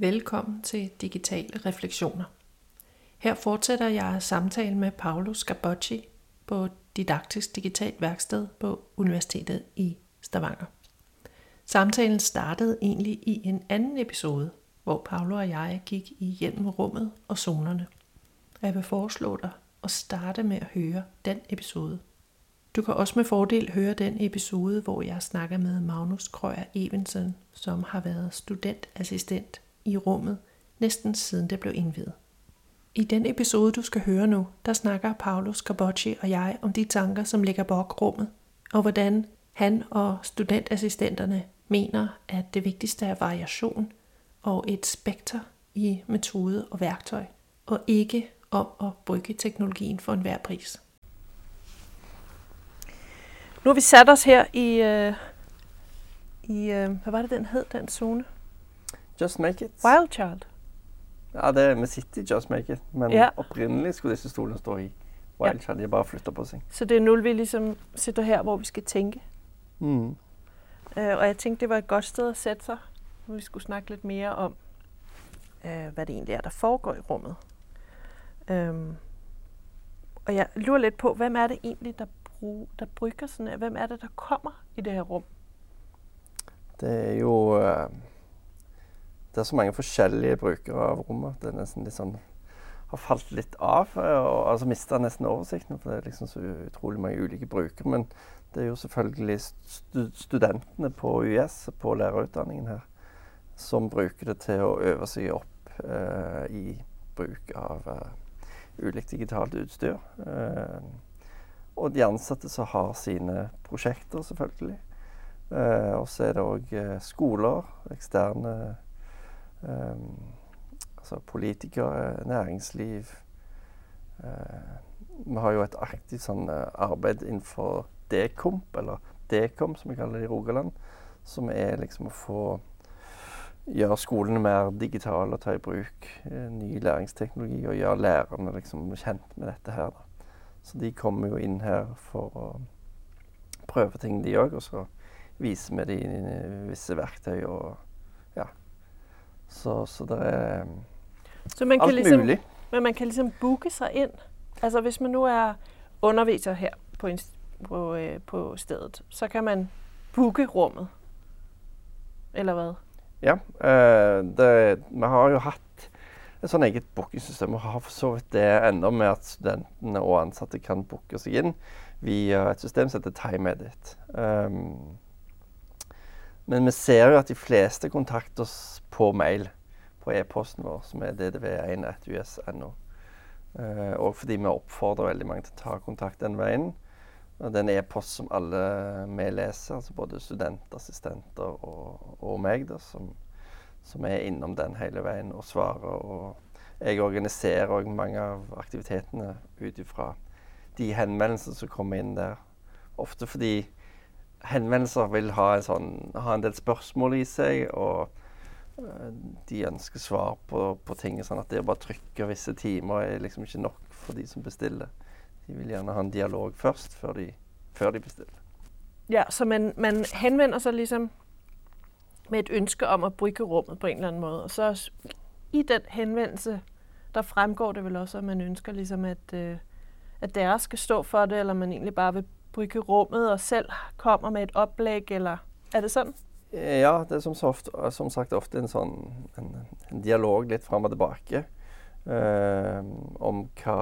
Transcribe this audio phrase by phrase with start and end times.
[0.00, 2.24] Velkommen til Digitale Refleksioner.
[3.18, 6.08] Her fortsætter jeg samtalen med Paolo Scabocci
[6.46, 10.64] på Didaktisk Digitalt Værksted på Universitetet i Stavanger.
[11.66, 14.50] Samtalen startede egentlig i en anden episode,
[14.84, 17.86] hvor Paolo og jeg gik igennem rummet og zonerne.
[18.62, 19.50] Jeg vil foreslå dig
[19.84, 21.98] at starte med at høre den episode.
[22.76, 27.36] Du kan også med fordel høre den episode, hvor jeg snakker med Magnus Krøyer Evensen,
[27.52, 30.38] som har været studentassistent i rummet
[30.78, 32.12] næsten siden det blev indvidet.
[32.94, 36.84] I den episode, du skal høre nu, der snakker Paolo Scabocci og jeg om de
[36.84, 38.28] tanker, som ligger bag rummet,
[38.72, 43.92] og hvordan han og studentassistenterne mener, at det vigtigste er variation
[44.42, 45.40] og et spekter
[45.74, 47.24] i metode og værktøj,
[47.66, 50.80] og ikke om at bruge teknologien for enhver pris.
[53.64, 55.14] Nu har vi sat os her i, øh,
[56.42, 58.24] i øh, hvad var det den hed, den zone?
[59.20, 59.70] Just Make It.
[59.84, 60.46] Wild Child.
[61.34, 63.28] Ja, det, vi sitter i Just Make It, men Ja.
[63.36, 64.92] opprinnelig skulle disse stolene stå i
[65.40, 65.78] Wild Child.
[65.78, 66.60] De bare flytter på seg.
[66.70, 69.22] Så det er nå vi liksom sitter her, hvor vi skal tænke.
[69.78, 70.08] Mm.
[70.08, 70.16] Uh,
[70.96, 72.76] og jeg tenkte det var et godt sted at sætte seg,
[73.26, 74.54] når vi skulle snakke litt mer om,
[75.64, 77.34] uh, hva det egentlig er, der foregår i rummet.
[78.50, 78.96] Um,
[80.26, 83.48] og jeg lurer litt på, hvem er det egentlig, der, brug, der brygger sånn?
[83.58, 85.24] Hvem er det, der kommer i det her rum?
[86.80, 87.88] Det er jo eh,
[89.30, 91.36] Det er så mange forskjellige brukere av rommet.
[91.36, 92.18] at Det nesten litt sånn
[92.90, 93.88] Har falt litt av.
[93.96, 97.90] eh, Og altså mista nesten oversikten, for det er liksom så utrolig mange ulike brukere.
[97.90, 98.06] Men
[98.54, 102.80] det er jo selvfølgelig stu studentene på UiS, på lærerutdanningen her,
[103.56, 106.82] som bruker det til å øve seg opp eh, i
[107.16, 108.10] bruk av eh,
[108.82, 109.98] ulikt digitalt utstyr.
[110.26, 110.82] Eh,
[111.76, 114.78] og de ansatte som har sine prosjekter, selvfølgelig.
[115.50, 118.76] Eh, og så er det òg eh, skoler, eksterne
[119.62, 123.06] Altså politikere, næringsliv.
[124.24, 124.76] Eh,
[125.26, 129.00] vi har jo et aktivt sånn, eh, arbeid innenfor Dekomp, eller
[129.30, 130.72] Dekom som vi kaller det i Rogaland.
[131.24, 132.60] Som er liksom å få
[133.66, 137.66] gjøre skolene mer digitale og ta i bruk eh, ny læringsteknologi.
[137.66, 139.90] Og gjøre lærerne liksom kjent med dette her.
[139.90, 140.26] Da.
[140.62, 142.46] Så de kommer jo inn her for å
[143.66, 144.54] prøve ting, de òg.
[144.54, 144.86] Og så
[145.38, 147.78] viser vi dem visse verktøy og.
[149.50, 150.64] Så, så det er
[151.46, 152.38] Så man kan alt liksom, mulig.
[152.70, 154.10] Men man kan liksom booke seg inn.
[154.62, 155.54] Altså hvis man nå er
[156.02, 157.10] underviser her på,
[157.64, 159.70] på, øh, på stedet, så kan man
[160.14, 160.88] booke rummet.
[162.34, 162.72] Eller hva?
[163.22, 163.36] Ja.
[163.68, 165.90] Øh, det, vi har jo hatt
[166.40, 170.22] et sånn eget bookingsystem, og har for så vidt det enda med at studentene og
[170.22, 171.54] ansatte kan booke seg inn
[172.00, 173.96] via et system som heter TimeEdit.
[174.14, 174.96] Um,
[176.50, 179.46] men vi ser jo at de fleste kontakter oss på mail,
[180.02, 182.72] på e-posten vår, som er ddv1.us.no.
[183.54, 186.72] Uh, og fordi vi oppfordrer veldig mange til å ta kontakt den veien.
[187.38, 188.60] Og det er en e-post som alle
[189.06, 193.12] vi leser, altså både studentassistenter og, og meg, da, som,
[193.86, 196.02] som er innom den hele veien og svarer.
[196.02, 200.14] Og jeg organiserer òg mange av aktivitetene ut ifra
[200.78, 202.42] de henvendelsene som kommer inn der.
[202.98, 203.68] Ofte fordi
[204.44, 208.10] henvendelser vil ha en, sånn, ha en del spørsmål i seg, og
[208.80, 209.12] øh,
[209.50, 211.20] de ønsker svar på, på ting.
[211.24, 214.42] Sånn at det å bare trykke visse timer er liksom ikke nok for de som
[214.42, 214.90] bestiller.
[215.46, 217.30] De vil gjerne ha en dialog først, før de,
[217.76, 218.36] før de bestiller.
[219.10, 221.10] Ja, så man, man henvender seg liksom
[222.30, 224.44] med et ønske om å brygge rummet på en eller annen måte.
[224.46, 225.08] Og så
[225.52, 226.60] i den henvendelse,
[227.14, 229.58] der fremgår det vel også, at man ønsker liksom at, øh,
[230.20, 232.24] at dere skal stå for det, eller man egentlig bare vil
[232.54, 235.44] brygge rommet og selv kommer med et opplegg, eller
[235.74, 236.12] er det sånn?
[236.50, 238.94] Ja, det er som, så ofte, som sagt ofte en sånn
[239.38, 239.52] en,
[239.90, 241.44] en dialog litt fram og tilbake
[242.10, 242.80] eh,
[243.22, 243.76] om hva,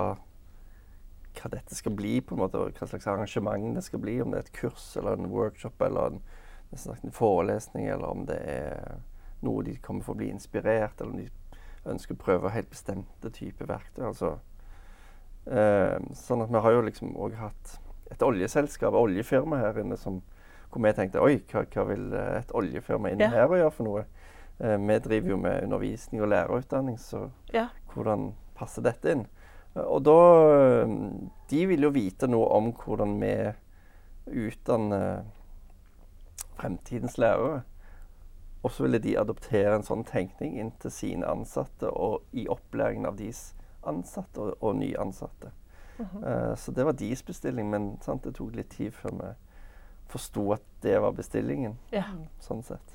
[1.39, 4.19] hva dette skal bli, på en måte, og hva slags arrangement det skal bli.
[4.20, 6.23] Om det er et kurs eller en workshop eller en,
[6.76, 8.99] en forelesning, eller om det er
[9.47, 13.32] noe de kommer for å bli inspirert, eller om de ønsker å prøve helt bestemte
[13.32, 14.05] typer verktøy.
[14.11, 14.37] Altså,
[15.49, 17.79] eh, sånn at vi har jo liksom òg hatt
[18.10, 20.22] et oljeselskap, oljefirma her inne, som,
[20.72, 23.28] hvor vi tenkte oi, hva, hva vil eh, et oljefirma inn Ja.
[23.31, 24.05] her og gjøre for noe?
[24.60, 27.69] Eh, vi driver jo med undervisning og lærerutdanning, så Ja.
[27.94, 29.26] hvordan passer dette inn?
[29.76, 30.87] Eh, Og da
[31.50, 33.52] De vil jo vite noe om hvordan vi
[34.49, 35.22] utdanner
[36.58, 37.62] fremtidens lærere.
[38.62, 43.06] Og så ville de adoptere en sånn tenkning inn til sine ansatte og i opplæringen
[43.06, 43.54] av deres
[43.87, 45.52] ansatte og, og nyansatte.
[45.99, 49.33] Eh, så det var deres bestilling, men sant, det tok litt tid før vi
[50.09, 51.79] forsto at det var bestillingen.
[51.93, 52.05] Ja.
[52.41, 52.95] sånn sett.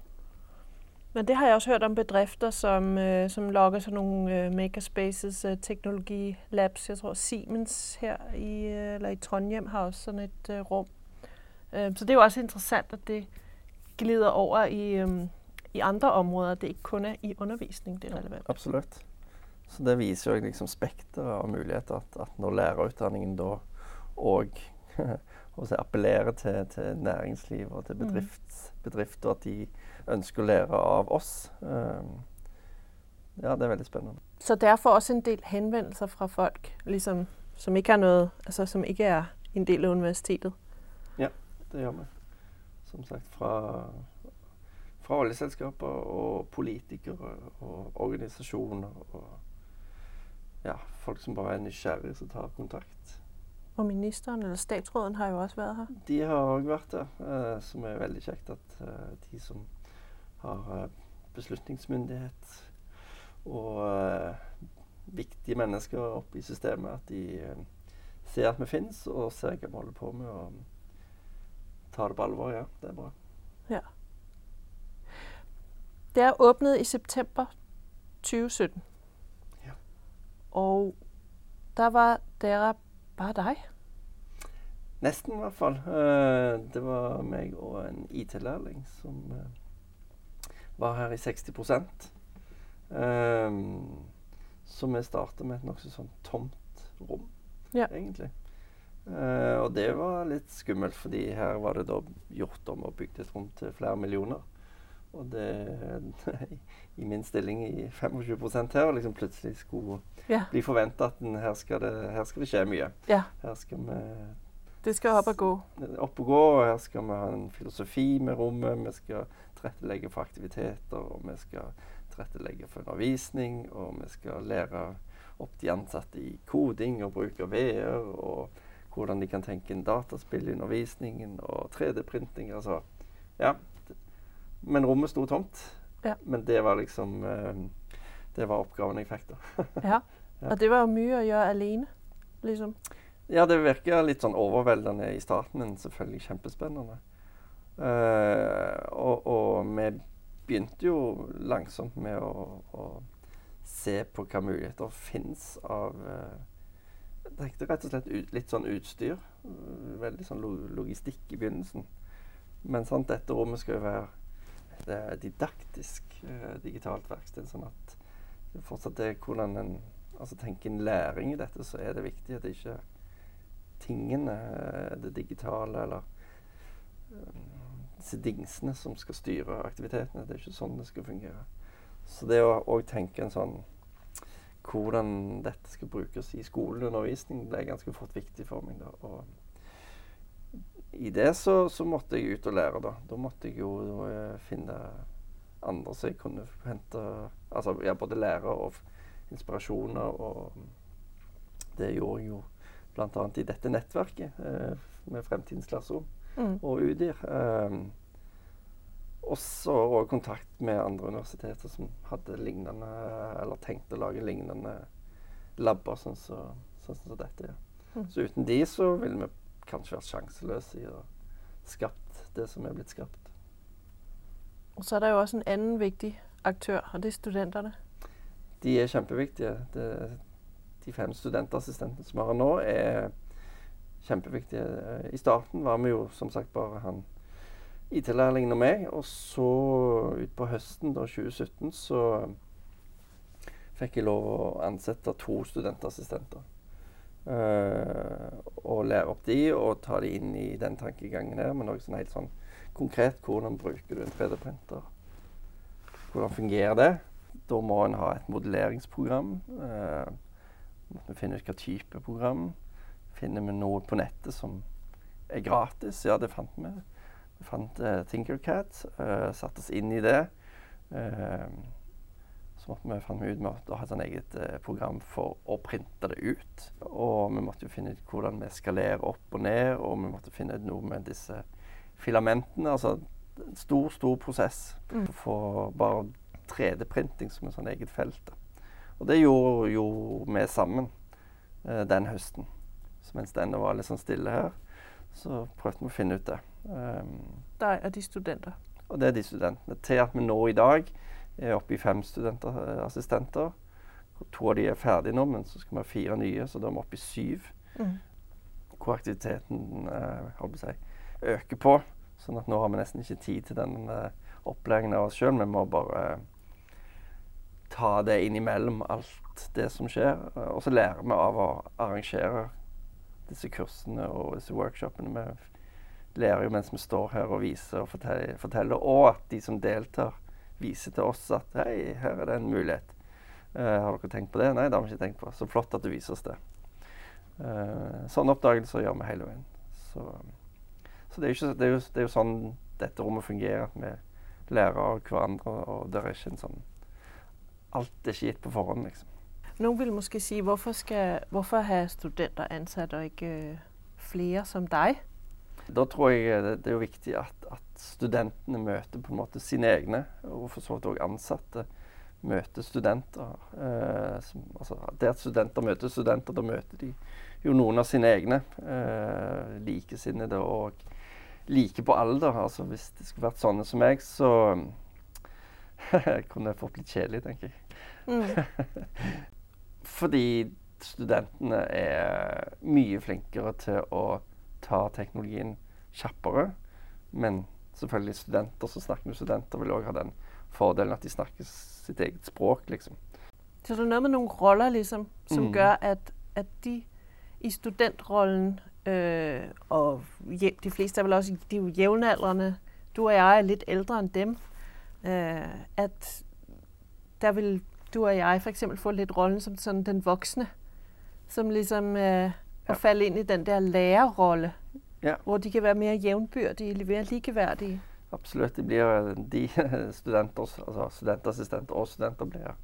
[1.14, 4.54] Men det har jeg også hørt om bedrifter, som, uh, som lager sånne nogle øh,
[4.54, 6.90] makerspaces, uh, teknologi labs.
[6.90, 10.66] Jeg tror Siemens her i, øh, eller i Trondheim har også sånn et øh.
[11.74, 13.28] Øh, så det er jo også interessant, at det
[13.98, 15.30] glider over i, um,
[15.74, 16.52] i andre områder.
[16.52, 18.50] At Det ikke kun er i undervisning det er relevant.
[18.50, 19.00] Absolutt.
[19.74, 21.96] Så det viser jo liksom spekteret av muligheter.
[21.96, 23.56] At, at når lærerutdanningen da
[24.22, 24.60] òg
[25.80, 29.68] appellerer til, til næringsliv og til bedrift, bedrifter, at de
[30.08, 31.52] ønsker å lære av oss.
[31.62, 32.20] Um,
[33.42, 34.22] ja, det er veldig spennende.
[34.40, 39.08] Så derfor også en del henvendelser fra folk liksom, som ikke, noe, altså, som ikke
[39.10, 40.54] er en del av universitetet?
[41.18, 41.30] Ja,
[41.72, 42.06] det gjør vi.
[42.92, 43.88] Som sagt fra,
[45.02, 48.94] fra oljeselskaper og politikere og organisasjoner.
[49.14, 49.26] og
[50.64, 53.20] ja, folk som bare er nysgjerrige, som tar kontakt.
[53.78, 55.88] Og ministeren eller statsråden har jo også vært her?
[56.08, 59.66] De har òg vært der, eh, som er veldig kjekt at eh, de som
[60.44, 60.90] har eh,
[61.34, 62.54] beslutningsmyndighet
[63.46, 64.36] og eh,
[65.06, 67.56] viktige mennesker oppe i systemet, at de
[68.26, 70.54] ser at vi finnes, og ser hva vi holder på med, og
[71.94, 72.52] tar det på alvor.
[72.52, 73.10] Ja, det er bra.
[73.70, 73.80] Ja.
[76.16, 77.46] Det er åpnet i september
[78.24, 78.82] 2017.
[80.54, 80.94] Og
[81.78, 82.74] da var dere
[83.18, 83.62] bare deg?
[85.04, 85.80] Nesten, i hvert fall.
[85.84, 91.90] Uh, det var meg og en IT-lærling som uh, var her i 60 uh,
[94.66, 97.26] Så vi starta med et nokså sånn tomt rom,
[97.74, 97.88] ja.
[97.92, 98.30] egentlig.
[99.04, 101.98] og det var litt skummelt, fordi her var det da
[102.32, 104.40] gjort om og bygd et rom til flere millioner.
[105.14, 106.14] Og det
[106.98, 110.00] i min stilling i 25 her, og liksom plutselig skulle
[110.30, 110.44] ja.
[110.52, 112.90] bli forventa at den, her, skal det, her, skal det, skje mye.
[113.10, 113.22] Ja.
[113.42, 114.00] Her skal vi
[114.84, 115.52] Det skal opp og gå.
[115.98, 118.82] Opp og gå, og her skal vi ha en filosofi med rommet.
[118.88, 119.26] Vi skal
[119.56, 121.72] tilrettelegge for aktiviteter, og vi skal
[122.12, 124.96] tilrettelegge for undervisning, og vi skal lære
[125.40, 128.50] opp de ansatte i koding og bruk av VR, og
[128.94, 132.52] hvordan de kan tenke en dataspill i undervisningen, og 3D-printing.
[132.54, 132.82] Altså,
[133.40, 133.54] ja,
[134.68, 135.62] men rommet sto tomt.
[136.04, 136.16] Ja.
[136.24, 137.56] Men det var liksom uh,
[138.36, 139.66] Det var oppgaven jeg fikk, da.
[139.94, 140.02] ja.
[140.44, 141.88] Og det var mye å gjøre alene,
[142.44, 142.74] liksom?
[143.32, 146.98] Ja, det virka litt sånn overveldende i starten, men selvfølgelig kjempespennende.
[147.78, 149.88] Uh, og, og, vi
[150.46, 150.98] begynte jo
[151.40, 152.88] langsomt med å, å
[153.66, 156.36] se på hva muligheter finnes av uh,
[157.24, 159.16] Jeg tenkte rett og slett ut, litt sånn utstyr.
[160.04, 160.44] Veldig sånn
[160.76, 161.88] logistikk i begynnelsen.
[162.68, 164.04] Men sant, dette rommet skal jo være
[165.22, 167.48] didaktisk uh, digitalt verksted.
[167.50, 167.98] Sånn at
[168.54, 169.76] det fortsatt er hvordan en
[170.22, 172.78] altså tenker en læring i dette, så er det viktig at det ikke
[173.84, 176.10] tingene, uh, det digitale eller
[177.98, 180.26] disse dingsene som skal styre aktivitetene.
[180.26, 181.44] Det er ikke sånn det skal fungere.
[182.10, 183.60] Så det å òg tenke en sånn
[184.64, 188.80] hvordan dette skal brukes i skoleundervisning, ble ganske fort viktig for meg.
[188.80, 189.24] da, og
[190.94, 192.94] i det så, så, måtte jeg ut og lære, da.
[193.10, 193.72] Da måtte jeg jo
[194.06, 194.78] uh, finne
[195.64, 197.04] andre som jeg kunne hente
[197.54, 198.78] Altså ja, både lære og
[199.32, 200.22] inspirasjoner.
[200.22, 200.52] Og
[201.78, 202.44] det gjorde jeg jo
[202.96, 203.28] bl.a.
[203.38, 206.06] i dette nettverket uh, med Fremtidens klasserom
[206.38, 206.56] mm.
[206.62, 207.22] og UDIR.
[207.28, 207.92] Um,
[209.24, 212.90] også og kontakt med andre universiteter som hadde lignende
[213.40, 214.74] Eller tenkte å lage lignende
[215.56, 217.52] labber, sånn som så, sånn så dette.
[217.54, 217.56] Ja.
[217.94, 218.08] Mm.
[218.10, 221.04] Så uten de så ville vi kanskje vært sjanseløse i å
[221.66, 223.32] skapt det som er blitt skapt.
[224.76, 227.74] Og så er det jo også en annen viktig aktør, og det er studentene.
[228.64, 229.58] De er kjempeviktige.
[229.74, 230.12] Det,
[230.86, 233.10] de fem studentassistentene som vi har nå, er
[234.08, 234.66] kjempeviktige.
[235.14, 237.04] I starten var vi jo som sagt bare han
[237.92, 238.88] IT-lærlingen og meg.
[238.92, 239.50] Og så
[240.24, 242.02] utpå høsten da 2017 så
[243.78, 246.42] fikk jeg lov å ansette to studentassistenter.
[247.24, 251.54] Uh, og lære opp de og ta de inn i den tankegangen her.
[251.56, 252.30] Men òg sånn helt sånn
[252.76, 254.84] konkret hvordan bruker du en 3D-printer?
[256.12, 256.92] Hvordan fungerer det?
[257.50, 259.38] Da må en ha et modelleringsprogram.
[259.56, 260.12] Uh,
[260.94, 262.52] må finne ut hva type program.
[263.18, 264.62] Finner vi noe på nettet som
[265.30, 266.04] er gratis?
[266.06, 266.74] Ja, det fant vi.
[267.40, 268.84] Vi fant uh, Thinkercat.
[269.00, 270.20] Uh, satte oss inn i det.
[270.92, 271.48] Uh,
[272.64, 275.58] så måtte vi fant ut med å ha et sånn eget eh, program for å
[275.60, 276.68] printe det ut.
[276.88, 280.56] Og vi måtte finne ut hvordan vi skalerer opp og ned, og vi måtte finne
[280.56, 281.42] ut noe med disse
[282.00, 282.72] filamentene.
[282.72, 282.96] Altså
[283.44, 284.62] en stor, stor prosess
[284.94, 285.10] mm.
[285.20, 286.06] for bare
[286.54, 288.32] 3D-printing som et sånn eget felt.
[289.02, 289.88] Og det gjorde jo
[290.24, 290.88] vi sammen
[291.68, 292.48] eh, den høsten.
[293.04, 294.54] Så mens denne var litt sånn stille her,
[295.20, 296.40] så prøvde vi å finne ut det.
[296.64, 297.18] Um,
[297.60, 298.56] Der er de studenter?
[298.94, 299.76] og det er de studentene.
[299.84, 300.86] Til at vi nå i dag
[301.38, 303.52] oppe i fem studentassistenter.
[304.32, 306.70] To av de er ferdige nå, men så skal vi ha fire nye, så da
[306.70, 307.48] er vi oppe i syv.
[307.80, 307.96] Mm.
[308.78, 310.76] Hvor aktiviteten eh, si,
[311.34, 311.78] øker på.
[312.24, 314.12] Sånn at nå har vi nesten ikke tid til den eh,
[314.50, 315.36] opplæringen av oss sjøl.
[315.40, 316.78] Vi må bare eh,
[317.74, 320.20] ta det innimellom alt det som skjer.
[320.52, 321.50] Og så lærer vi av å
[321.82, 322.48] arrangere
[323.30, 325.26] disse kursene og disse workshopene.
[326.14, 329.40] Vi lærer jo mens vi står her og viser og forteller, forteller og at de
[329.42, 330.14] som deltar,
[330.62, 332.94] viser til oss at hei, her er det en mulighet.
[333.54, 334.50] Uh, har dere tenkt på det?
[334.58, 335.32] Nei, det har vi ikke tenkt på.
[335.38, 336.38] Så flott at du viser oss det.
[337.40, 339.46] Uh, sånne oppdagelser gjør vi hele veien.
[339.92, 340.06] Så,
[341.14, 342.36] så det, er ikke, det, er jo, det, er jo, sånn
[342.82, 343.70] dette rommet fungerer.
[343.70, 346.64] At vi lærer av hverandre, og det er ikke en sånn
[347.74, 349.14] Alt er ikke gitt på forhånd, liksom.
[349.62, 353.32] Noen vil måske si hvorfor, skal, hvorfor ha studenter ansatt og ikke
[353.98, 355.00] flere som deg?
[355.74, 359.42] Da tror jeg det, det er jo viktig at, at, studentene møter på en måte
[359.44, 361.66] sine egne, og for så vidt òg ansatte
[362.24, 363.36] møter studenter.
[363.58, 366.94] Eh, som, altså, det at studenter møter studenter, da møter de
[367.44, 368.40] jo noen av sine egne.
[368.64, 370.80] Eh, likesinnede og
[371.52, 372.32] like på alder.
[372.46, 374.32] Altså, hvis det skulle vært sånne som meg, så
[376.32, 377.58] kunne jeg fått litt kjedelig, tenker jeg.
[378.08, 379.18] Mm.
[380.00, 380.28] Fordi
[380.84, 384.22] studentene er mye flinkere til å
[384.64, 385.58] ta teknologien
[385.96, 386.54] kjappere.
[387.12, 390.14] Men selvfølgelig studenter som snakker med studenter, vil òg ha den
[390.54, 392.96] fordelen at de snakker sitt eget språk, liksom.
[393.64, 395.54] Så det er noe med noen roller liksom, som mm.
[395.56, 396.84] gjør at, at, de
[397.40, 400.04] i studentrollen øh, Og
[400.64, 402.56] de fleste er vel også de er jo jevnaldrende.
[402.96, 404.36] Du og jeg er litt eldre enn dem.
[405.04, 406.24] Øh, at
[407.22, 407.62] der vil
[407.94, 408.64] du og jeg f.eks.
[408.76, 410.48] få litt rollen som sånn den voksne.
[411.28, 412.32] Som liksom øh,
[412.70, 414.54] Å falle inn i den der lærerrolle.
[415.04, 415.16] Ja.
[415.24, 417.82] Hvor de kan være mer jevnbyrdige, mer likeverdige.
[418.12, 418.56] Absolutt.
[418.56, 419.48] De blir de
[420.00, 422.56] studenter, altså studentassistenter og studenter blir,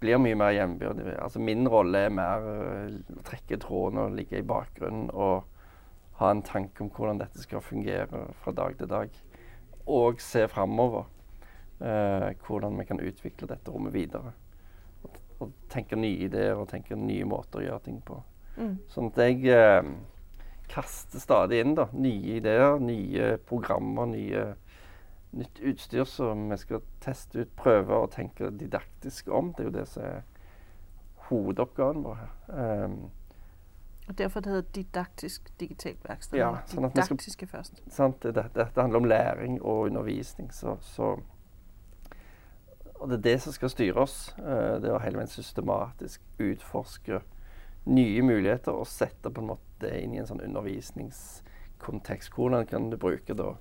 [0.00, 1.16] blir mye mer jevnbyrdige.
[1.22, 5.44] Altså min rolle er mer å uh, trekke trådene og ligge i bakgrunnen og
[6.20, 9.18] ha en tanke om hvordan dette skal fungere fra dag til dag.
[9.86, 11.08] Og se framover.
[11.82, 14.36] Uh, hvordan vi kan utvikle dette rommet videre
[15.42, 18.18] og tenke nye ideer og tenke nye måter å gjøre ting på.
[18.56, 18.74] Mm.
[18.92, 19.80] Sånn at jeg eh,
[20.72, 24.44] kaster stadig inn da, nye ideer, nye programmer, nye,
[25.36, 29.52] nytt utstyr som vi skal teste ut, prøve og tenke didaktisk om.
[29.56, 30.22] Det er jo det som er
[31.28, 32.38] hovedoppgaven vår her.
[32.84, 33.02] Um,
[34.08, 36.40] og Derfor det heter didaktisk digitalt verksted.
[36.40, 37.84] Ja, sånn Didaktiske skal, først.
[37.92, 40.50] Sant, det, det, det, handler om læring og undervisning.
[40.52, 41.14] så, så
[43.02, 44.16] og det er det som skal styre oss.
[44.38, 47.22] Uh, det å hele veien systematisk utforske
[47.90, 52.32] nye muligheter og sette på en måte inn i en sånn undervisningskontekst.
[52.34, 53.54] Hvordan kan du bruke da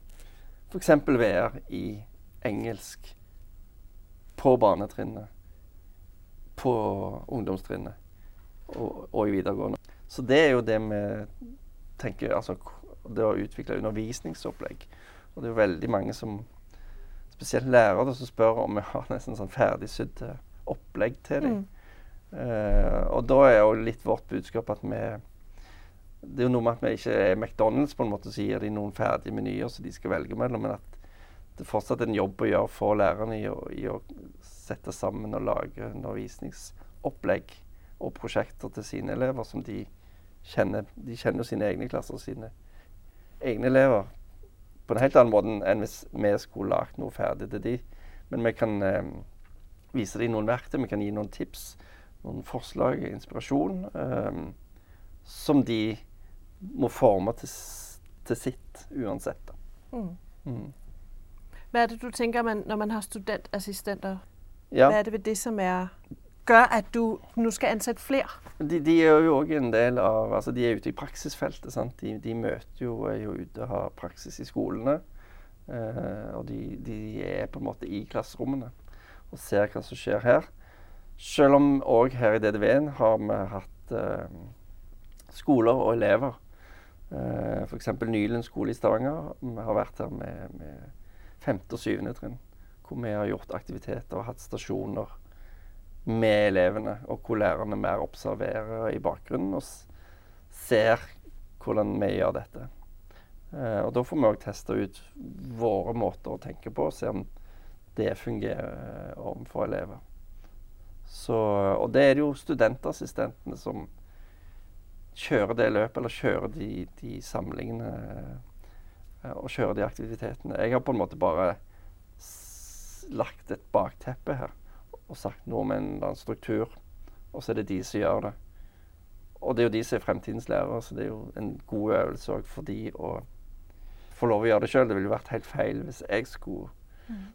[0.72, 0.90] f.eks.
[1.08, 2.04] VR i
[2.48, 3.16] engelsk
[4.42, 5.28] på barnetrinnet,
[6.56, 6.74] på
[7.28, 7.94] ungdomstrinnet
[8.68, 9.78] og, og, i videregående.
[10.08, 11.02] Så det er jo det vi
[12.02, 12.56] tenker Altså
[13.10, 14.86] det å utvikle undervisningsopplegg.
[15.34, 16.40] Og det er jo veldig mange som
[17.34, 20.36] spesielt lærere som spør om vi har nesten sånn ferdigsydde
[20.70, 21.56] opplegg til dem.
[21.62, 21.70] Mm.
[22.32, 25.02] Uh, og da er jo litt vårt budskap at vi
[26.22, 28.62] Det er jo noe med at vi ikke er McDonald's på en måte så gir
[28.62, 31.00] de noen ferdige menyer som de skal velge mellom, men at
[31.58, 33.98] det fortsatt er en jobb å gjøre for lærerne i å, i å
[34.46, 37.56] sette sammen og lage undervisningsopplegg
[38.02, 39.84] og prosjekter til sine elever som de
[40.48, 40.88] kjenner.
[40.96, 42.50] De kjenner jo sine egne klasser og sine
[43.42, 44.08] egne elever
[44.88, 47.76] på en helt annen måte enn hvis vi skulle lagd noe ferdig til de.
[48.32, 49.12] Men vi kan eh,
[49.96, 51.76] vise dem noen verktøy, vi kan gi noen tips,
[52.26, 54.42] noen forslag, inspirasjon, eh,
[55.28, 55.82] som de
[56.62, 57.50] må forme til,
[58.26, 59.52] til sitt uansett.
[59.92, 60.18] Mm.
[60.46, 60.74] Mm.
[61.72, 64.18] Hva er det du tenker man, når man har studentassistenter?
[64.72, 64.90] Ja.
[64.90, 65.88] Hva er det ved det som er
[66.52, 68.30] gjør at du nå skal ansette flere?
[68.60, 71.76] De, de er jo òg en del av altså De er ute i praksisfeltet.
[72.02, 75.00] De, de, møter jo, er jo ute og har praksis i skolene.
[75.68, 78.72] Eh, og de, de, er på en måte i klasserommene
[79.32, 80.50] og ser hva som skjer her.
[81.22, 84.40] Selv om òg her i DDV-en har vi hatt eh,
[85.32, 86.40] skoler og elever.
[87.12, 87.88] Eh, F.eks.
[88.08, 89.34] Nylund skole i Stavanger.
[89.40, 92.38] Vi har vært her med, med femte og syvende trinn.
[92.88, 95.18] Hvor vi har gjort aktiviteter og hatt stasjoner
[96.10, 99.64] med elevene, og hvor lærerne mer observerer i bakgrunnen og
[100.66, 101.04] ser
[101.62, 102.68] hvordan vi gjør dette.
[103.52, 105.02] Uh, og Da får vi òg teste ut
[105.60, 107.26] våre måter å tenke på og se om
[108.00, 110.00] det fungerer overfor elever.
[111.06, 113.84] Så, og det er det jo studentassistentene som
[115.18, 116.70] kjører det løpet, eller kjøre de,
[117.02, 120.58] de samlingene eh, og kjøre de aktivitetene.
[120.58, 121.56] Jeg har på en måte bare
[123.12, 124.54] lagt et bakteppe her
[125.12, 126.72] og sagt noe om en eller annen struktur.
[127.32, 128.32] Og så er det de som gjør det.
[129.42, 131.96] Og det er jo de som er fremtidens lærere, så det er jo en god
[131.98, 133.16] øvelse òg for de å
[134.16, 134.88] få lov å gjøre det sjøl.
[134.88, 136.70] Det ville jo vært helt feil hvis jeg skulle,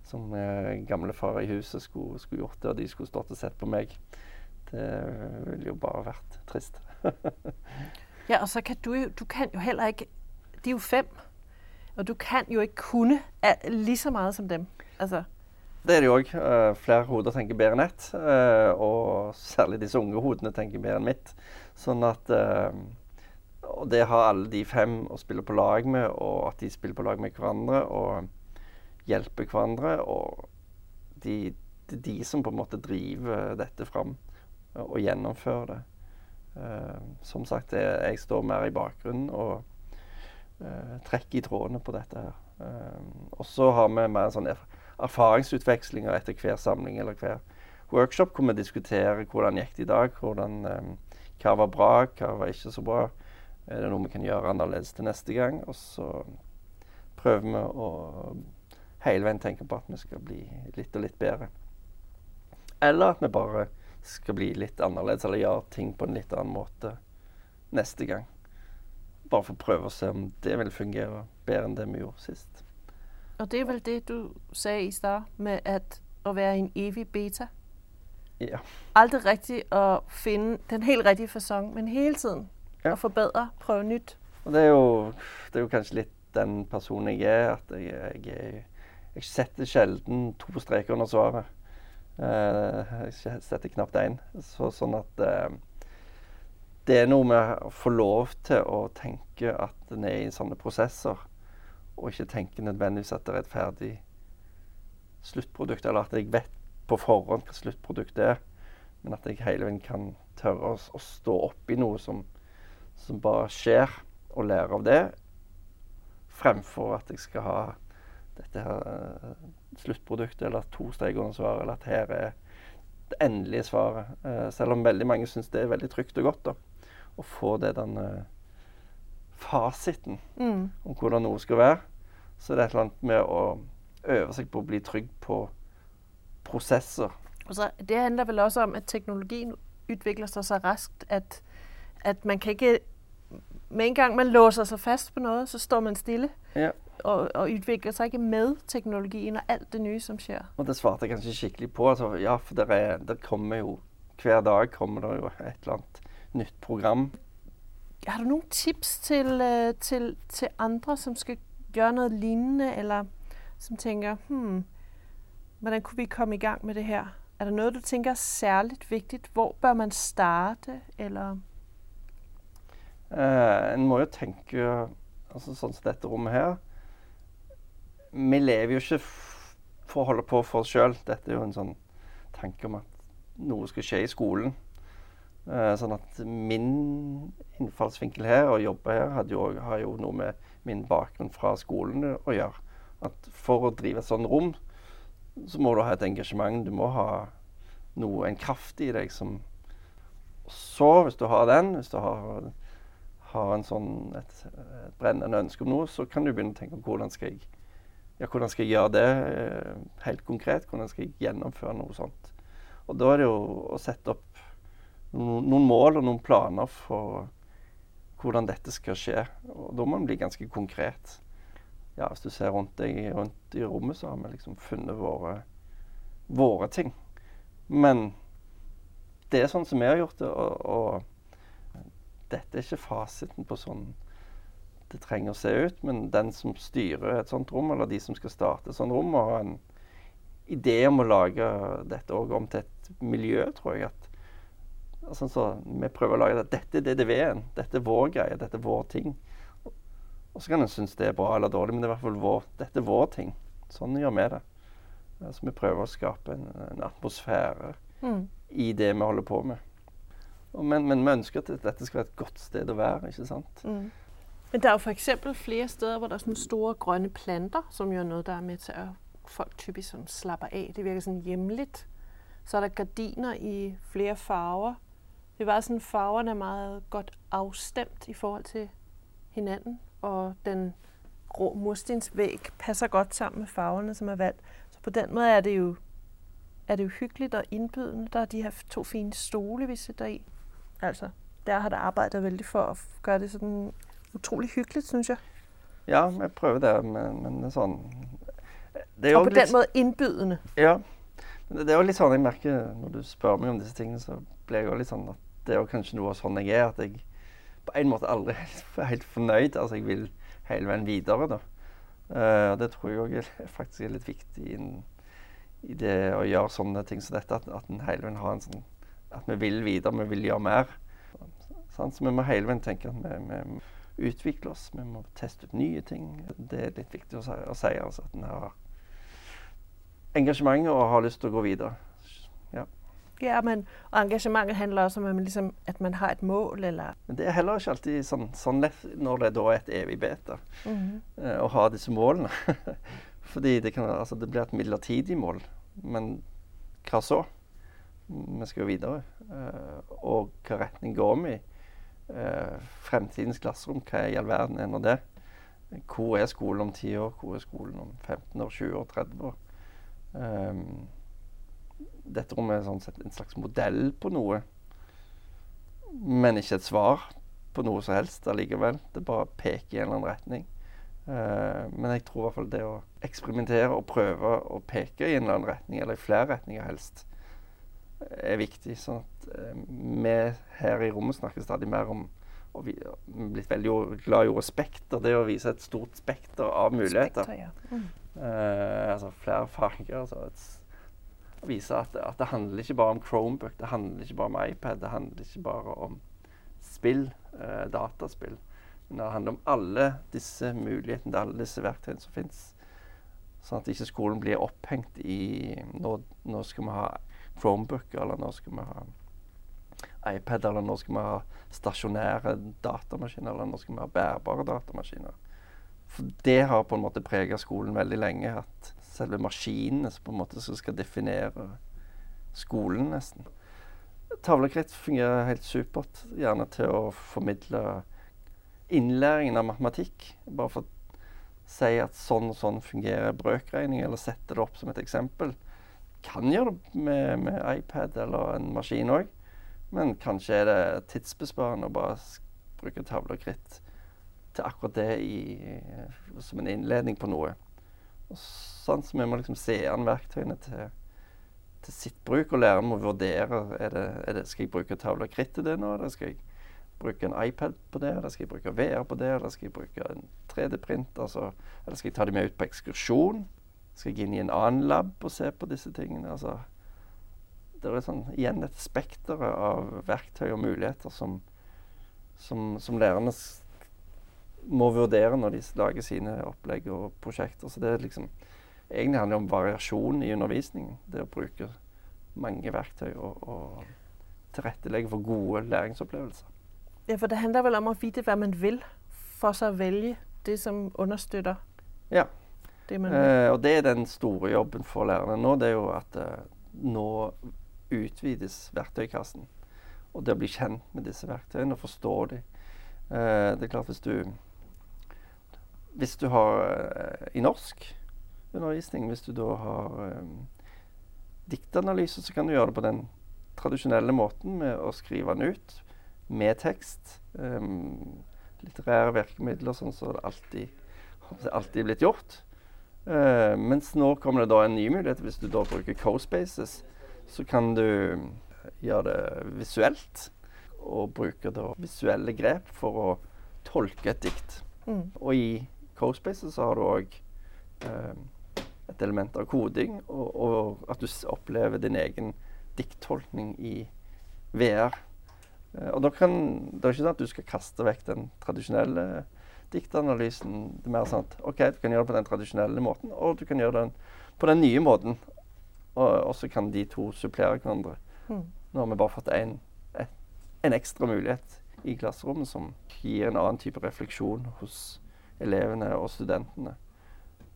[0.06, 3.58] som eh, gamlefar i huset, skulle, skulle gjort det, og de skulle stått og sett
[3.60, 3.92] på meg.
[4.70, 4.86] Det
[5.50, 6.80] ville jo bare vært trist.
[8.28, 10.06] Ja, og så kan du du kan jo heller ikke,
[10.64, 11.06] de er jo fem,
[11.96, 13.20] og du kan jo ikke kunne
[13.68, 14.66] like så mye som dem.
[14.98, 15.22] Altså,
[15.86, 16.30] Det er det jo òg.
[16.76, 18.10] flere hoder tenker bedre enn ett.
[18.14, 21.34] eh, og særlig disse unge hodene tenker bedre enn mitt.
[21.76, 22.72] Sånn at eh,
[23.62, 26.94] Og det har alle de fem å spille på lag med, og at de spiller
[26.94, 28.28] på lag med hverandre og
[29.06, 30.00] hjelper hverandre.
[30.06, 30.48] Og
[31.22, 31.54] de,
[31.90, 34.16] det er de som på en måte driver dette fram
[34.74, 35.80] og gjennomfører det.
[36.56, 39.64] Eh, som sagt, jeg, jeg står mer i bakgrunnen og
[40.64, 42.38] eh, trekker i trådene på dette her.
[42.64, 47.42] Eh, og så har vi mer en sånn erfaringsutvekslinger etter hver samling eller hver
[47.92, 50.56] workshop, hvor vi diskuterer hvordan gikk det i dag, hvordan,
[51.42, 53.04] hva var bra, hva var ikke så bra.
[53.66, 55.60] Er det noe vi kan gjøre annerledes til neste gang?
[55.68, 56.08] Og så
[57.20, 57.90] prøver vi å
[59.04, 60.40] hele veien tenke på at vi skal bli
[60.74, 61.50] litt og litt bedre.
[62.82, 63.68] Eller at vi bare
[64.06, 66.96] skal bli litt annerledes, eller gjøre ting på en litt annen måte
[67.74, 68.24] neste gang.
[69.30, 72.22] Bare for å prøve å se om det vil fungere bedre enn det vi gjorde
[72.22, 72.62] sist.
[73.38, 76.70] og det er vel det, du sagde i stad, med at, å være i en
[76.74, 77.48] evig beta.
[78.40, 78.58] Ja.
[78.94, 82.48] Aldri riktig å finne den helt riktige fasong, men hele tiden
[82.84, 82.92] Ja.
[82.92, 84.16] å forbedre, prøve nytt.
[84.44, 85.12] Og det er jo,
[85.52, 87.52] det er jo kanskje litt den personen jeg er.
[87.56, 88.64] At jeg, jeg,
[89.14, 91.44] jeg setter sjelden to streker under svaret.
[92.16, 94.18] Eh, jeg setter knapt én.
[94.40, 95.50] Så, sånn at eh,
[96.88, 100.56] det er noe med å få lov til å tenke at en er i sånne
[100.58, 101.18] prosesser,
[101.96, 103.92] og ikke tenke nødvendigvis at det er et ferdig
[105.26, 106.52] sluttprodukt, eller at jeg vet
[106.86, 108.40] på forhånd hva sluttproduktet er,
[109.02, 112.22] men at jeg hele veien kan tørre å, å stå oppi noe som,
[113.02, 113.90] som bare skjer,
[114.36, 115.00] og lære av det,
[116.36, 117.60] fremfor at jeg skal ha
[118.36, 119.34] dette her eh,
[119.80, 122.32] sluttproduktet, eller to streker under svaret, eller at her er
[123.10, 124.06] det endelige svaret.
[124.24, 126.54] Eh, selv om veldig mange syns det er veldig trygt og godt da,
[127.16, 128.24] å få det den eh,
[129.36, 130.70] fasiten Mm.
[130.84, 131.78] om hvordan noe skal være,
[132.38, 133.58] så det er et eller annet med å
[134.04, 135.48] øve seg på å bli trygg på
[136.44, 137.10] prosesser.
[137.46, 139.54] Altså, det handler vel også om, at teknologien
[139.88, 141.42] utvikler seg så raskt, at,
[142.04, 142.78] at man kan ikke,
[143.70, 146.70] med en gang man låser seg fast på noe, så står man stille Ja.
[147.04, 150.44] Og, og seg sig ikke med teknologien og alt det nye, som skjer.
[150.56, 151.90] Og det svarte jeg kanskje skikkelig på.
[151.90, 153.78] Altså, ja, for der, er, der, kommer jo
[154.22, 156.00] Hver dag kommer det jo et eller annet
[156.32, 157.12] nytt program.
[158.06, 161.36] Har du noen tips til, øh, til, til andre, som skal
[161.72, 163.04] gjøre noe lignende, eller
[163.58, 164.64] som tænker, hmm,
[165.60, 167.12] hvordan kunne vi komme i gang med det her?
[167.38, 169.20] Er det noe du tænker er særlig viktig?
[169.32, 170.80] Hvor bør man starte?
[170.98, 171.36] Eller
[173.10, 174.62] Eh, en må jo tenke
[175.30, 176.56] altså Sånn som dette rommet her
[178.16, 179.00] Vi lever jo ikke
[179.86, 180.96] for å holde på for oss sjøl.
[181.04, 181.74] Dette er jo en sånn
[182.36, 183.02] tanke om at
[183.44, 184.54] noe skal skje i skolen.
[185.46, 186.70] Eh, sånn at min
[187.60, 192.34] innfallsvinkel her, og jobbe her, jo, har jo noe med min bakgrunn fra skolen å
[192.34, 192.64] gjøre.
[193.06, 194.54] At for å drive et sånt rom,
[195.46, 196.64] så må du ha et engasjement.
[196.64, 197.26] Du må ha
[198.00, 199.40] noe, en kraft i deg som
[200.46, 202.52] Så, hvis du har den, hvis du har
[203.32, 206.92] har sånn, et, et brennende ønske om noe, så kan du begynne å tenke på
[206.92, 207.40] hvordan skal jeg,
[208.16, 210.66] ja, hvordan skal jeg gjøre det eh, helt konkret.
[210.70, 212.32] Hvordan skal jeg gjennomføre noe sånt.
[212.86, 213.38] Og da er det jo
[213.74, 214.42] å sette opp
[215.16, 217.26] noen, mål og noen planer for
[218.20, 219.24] hvordan dette skal skje.
[219.52, 221.18] Og da må man bli ganske konkret.
[221.96, 225.40] Ja, hvis du ser rundt deg rundt i rommet, så har vi liksom funnet våre,
[226.28, 226.92] våre ting.
[227.68, 228.10] Men
[229.32, 230.30] det er sånn som vi har gjort det.
[230.30, 231.12] og, og
[232.30, 233.86] dette er ikke fasiten på sånn
[234.92, 238.14] det trenger å se ut, men den som styrer et sånt rom, eller de som
[238.14, 239.56] skal starte et sånt rom, må ha en
[240.46, 241.46] idé om å lage
[241.90, 243.90] dette òg om til et miljø, tror jeg.
[243.90, 246.50] at altså, så Vi prøver å lage det.
[246.54, 247.42] Dette er DDV-en.
[247.56, 248.38] Dette er vår greie.
[248.38, 249.16] Dette er vår ting.
[250.36, 252.04] Og så kan en synes det er bra eller dårlig, men det er i hvert
[252.04, 253.30] fall vår, dette er vår ting.
[253.72, 254.42] Sånn gjør vi det.
[255.32, 257.72] Så vi prøver å skape en, en atmosfære
[258.02, 258.26] mm.
[258.52, 259.62] i det vi holder på med.
[260.52, 263.08] Og Men, men vi ønsker at dette skal være et godt sted å være.
[263.08, 263.64] ikke sant?
[263.64, 263.88] Mm.
[264.52, 267.68] Men der er jo for eksempel flere steder, hvor der er sådan store grønne planter,
[267.70, 268.86] som jo er noget, der er med til at
[269.26, 270.72] folk typisk sådan slapper af.
[270.76, 271.88] Det virker sådan hjemligt.
[272.44, 274.74] Så er der gardiner i flere farver.
[275.38, 278.68] Det er bare sådan, farverne er meget godt afstemt i forhold til
[279.30, 279.80] hinanden.
[280.02, 280.74] Og den
[281.28, 284.40] grå murstensvæg passer godt sammen med farverne, som er valgt.
[284.70, 285.76] Så på den måde er det jo,
[286.68, 288.08] er det jo hyggeligt og indbydende.
[288.12, 290.24] Der er de her to fine stole, vi sidder i.
[290.82, 291.08] Altså,
[291.46, 293.72] der har der arbejdet vældig for at gøre det sådan
[294.16, 295.22] utrolig hyggeligt, synes jeg.
[295.86, 297.76] Ja, jeg prøver det, men, men det er sånn
[298.96, 300.38] det er Og på den måde indbydende.
[300.56, 300.78] Ja.
[301.48, 304.00] Men det er jo litt sånn jeg merker når du spør meg om disse tingene,
[304.02, 306.72] så blir jeg jo litt sånn at det er jo kanskje noe sånn jeg er.
[306.72, 307.04] At jeg
[307.66, 309.58] på en måte aldri er helt fornøyd.
[309.60, 310.08] Altså jeg vil
[310.50, 311.40] hele veien videre, da.
[312.06, 314.58] Uh, og det tror jeg òg faktisk er litt viktig i,
[315.66, 317.38] i det å gjøre sånne ting som dette.
[317.38, 318.64] At, at en hele veien har en sånn
[319.14, 320.76] At vi vil videre, vi vil gjøre mer.
[321.76, 323.60] Så, så vi må hele veien tenke at vi, vi
[323.98, 324.70] utvikler oss.
[324.74, 326.28] Vi må teste ut nye ting.
[326.36, 328.54] Det er litt viktig å si, å si altså, at en har
[330.16, 331.74] engasjement og har lyst til å gå videre.
[332.54, 332.66] Ja.
[333.22, 337.16] Ja, men og engasjementet handler også om liksom, at man har et mål, eller Men
[337.16, 340.38] det er heller ikke alltid sånn, sånn lett når det da er et evig beta
[340.64, 341.24] mm -hmm.
[341.24, 342.28] eh, å ha disse målene.
[343.32, 345.40] Fordi det, kan, altså, det blir et midlertidig mål.
[345.82, 346.22] Men
[346.90, 347.24] hva så?
[348.08, 349.02] Vi skal jo videre.
[349.30, 351.40] Eh, og hva retning går vi i?
[352.06, 355.00] Eh, fremtidens klasserom, hva i all verden er nå det?
[355.90, 357.14] Hvor er skolen om 10 år?
[357.18, 359.38] Hvor er skolen om 15 år, 20 år, 30 år?
[360.16, 360.60] Um,
[362.06, 364.38] dette rommet er sånn sett en slags modell på noe,
[365.90, 367.08] men ikke et svar
[367.56, 368.78] på noe som helst allikevel.
[368.94, 370.46] Det bare peker i en eller annen retning.
[371.10, 375.18] Uh, men jeg tror i hvert fall det å eksperimentere og prøve å peke i
[375.18, 377.02] en eller annen retning, eller i flere retninger helst,
[378.00, 378.76] er viktig.
[378.80, 379.52] Sånn at uh,
[380.04, 380.14] vi
[380.60, 382.06] her i rommet snakker stadig mer om
[382.56, 382.94] og vi er
[383.34, 383.72] blitt veldig
[384.06, 385.00] glad i ordet spekter.
[385.04, 387.26] Det å vise et stort spekter av muligheter.
[387.26, 387.50] Spekter, ja.
[387.68, 387.82] mm.
[388.16, 389.98] uh, altså flere farger.
[390.00, 390.46] Altså et
[391.46, 394.80] vise at, at, det handler ikke bare om Chromebook, det handler ikke bare om iPad,
[394.80, 396.00] det handler ikke bare om
[396.60, 398.38] spill, eh, dataspill.
[398.88, 402.42] Men det handler om alle disse mulighetene, alle disse verktøyene som fins.
[403.46, 406.86] Sånn at ikke skolen blir opphengt i nå, nå skal vi ha
[407.40, 408.86] Chromebook, eller nå skal vi ha
[410.12, 411.20] iPad, eller nå skal vi ha
[411.56, 415.16] stasjonære datamaskiner, eller nå skal vi ha bærbare datamaskiner.
[415.86, 418.32] For det har på en måte prega skolen veldig lenge.
[418.42, 421.50] At selve maskinene som på en måte skal definere
[422.36, 423.26] skolen, nesten.
[424.22, 427.82] Tavlekritt fungerer helt supert, gjerne til å formidle
[428.72, 430.12] innlæringen av matematikk.
[430.26, 431.00] Bare for å
[431.46, 435.34] si at sånn og sånn fungerer brøkregning, eller sette det opp som et eksempel.
[436.06, 439.10] Kan gjøre det med, med iPad eller en maskin òg,
[439.74, 440.60] men kanskje er det
[440.92, 441.96] tidsbesparende å bare
[442.60, 443.60] bruke tavle og kritt
[444.36, 445.18] til akkurat det i,
[446.20, 447.32] som en innledning på noe.
[448.12, 450.70] Og sånn, så vi må liksom se an verktøyene til,
[451.64, 455.08] til, sitt bruk, og læreren må vurdere er det, er det, skal jeg bruke tavle
[455.08, 456.20] og kritt til det nå, eller skal jeg
[456.78, 459.56] bruke en iPad på det, eller skal jeg bruke VR på det, eller skal jeg
[459.56, 461.30] bruke en 3D-print, altså,
[461.64, 463.24] eller skal jeg ta dem med ut på ekskursjon?
[463.76, 466.14] Skal jeg inn i en annen lab og se på disse tingene?
[466.16, 466.38] altså
[467.62, 471.18] det er sånn, igjen et spekter av verktøy og muligheter som,
[472.20, 473.12] som, som lærerne
[474.46, 477.50] må vurdere når de lager sine opplegg og prosjekter.
[477.50, 478.06] Så det er liksom
[478.70, 480.76] egentlig handler om variasjon i undervisningen.
[480.86, 481.48] Det å bruke
[482.14, 486.32] mange verktøy og, og tilrettelegge for gode læringsopplevelser.
[486.86, 488.60] Ja, for det handler vel om å vite hva man vil,
[489.18, 491.40] for så å velge det som understøtter
[491.90, 492.06] ja.
[492.68, 492.94] Det man.
[492.94, 495.34] Eh, og det er den store jobben for lærerne nå.
[495.40, 496.22] Det er jo at eh,
[496.66, 496.88] nå
[497.74, 499.26] utvides verktøykassen.
[499.96, 502.22] Og det å bli kjent med disse verktøyene og forstå dem.
[502.90, 504.12] Eh, det er klart hvis du
[505.76, 507.66] hvis du har i norsk
[508.32, 509.74] undervisning, hvis du da har
[511.28, 512.78] diktanalyse, så kan du gjøre det på den
[513.36, 515.56] tradisjonelle måten med å skrive den ut
[516.08, 517.00] med tekst.
[517.12, 518.04] Um,
[518.44, 520.48] litterære virkemidler, sånn som det alltid,
[521.32, 522.20] alltid blitt gjort.
[522.86, 525.02] Uh, mens nå kommer det da en ny mulighet.
[525.02, 526.60] Hvis du da bruker CoSpaces,
[527.10, 527.66] så kan du
[528.62, 529.00] gjøre det
[529.40, 530.10] visuelt.
[530.66, 532.88] Og bruke da visuelle grep for å
[533.46, 534.40] tolke et dikt.
[534.66, 534.84] Mm.
[535.00, 535.28] Og i
[535.78, 536.94] CoSpaces så har du òg
[537.66, 537.94] uh,
[538.70, 542.14] et element av koding, og, og, at du opplever din egen
[542.58, 543.56] dikttolkning i
[544.34, 544.74] VR.
[545.54, 546.16] Uh, og da kan,
[546.52, 548.86] Det er ikke sånn at du skal kaste vekk den tradisjonelle
[549.52, 550.36] diktanalysen.
[550.60, 553.26] Det er mer sånn OK, du kan gjøre det på den tradisjonelle måten, og du
[553.28, 554.98] kan gjøre det på den nye måten.
[555.76, 557.76] Og, og så kan de to supplere hverandre.
[558.08, 558.24] Mm.
[558.52, 559.36] Nå har vi bare fått en,
[559.76, 564.80] en ekstra mulighet i klasserommet som gir en annen type refleksjon hos
[565.20, 566.54] elevene og studentene.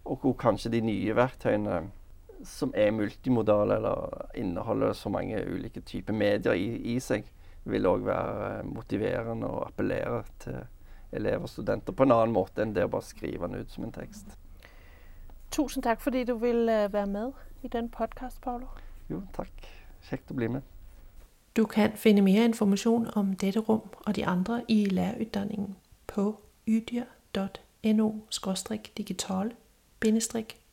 [0.09, 1.83] Og hvor kanskje de nye verktøyene
[2.47, 7.27] som er multimodale eller inneholder så mange ulike typer medier i, i seg,
[7.69, 10.63] vil òg være motiverende og appellere til
[11.13, 13.85] elever og studenter på en annen måte enn det å bare skrive den ut som
[13.85, 14.37] en tekst.
[15.51, 18.67] Tusen takk fordi du vil øh, være med i den podkast, Paolo.
[19.11, 19.67] Jo, takk.
[20.07, 20.63] Kjekt å bli med.
[21.57, 28.09] Du kan finne mer informasjon om dette rom og de andre i lærerutdanningen på ydyr.no
[28.97, 29.53] digital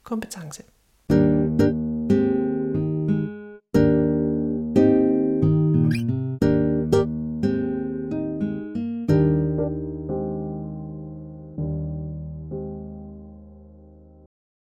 [0.04, 0.64] kompetanse.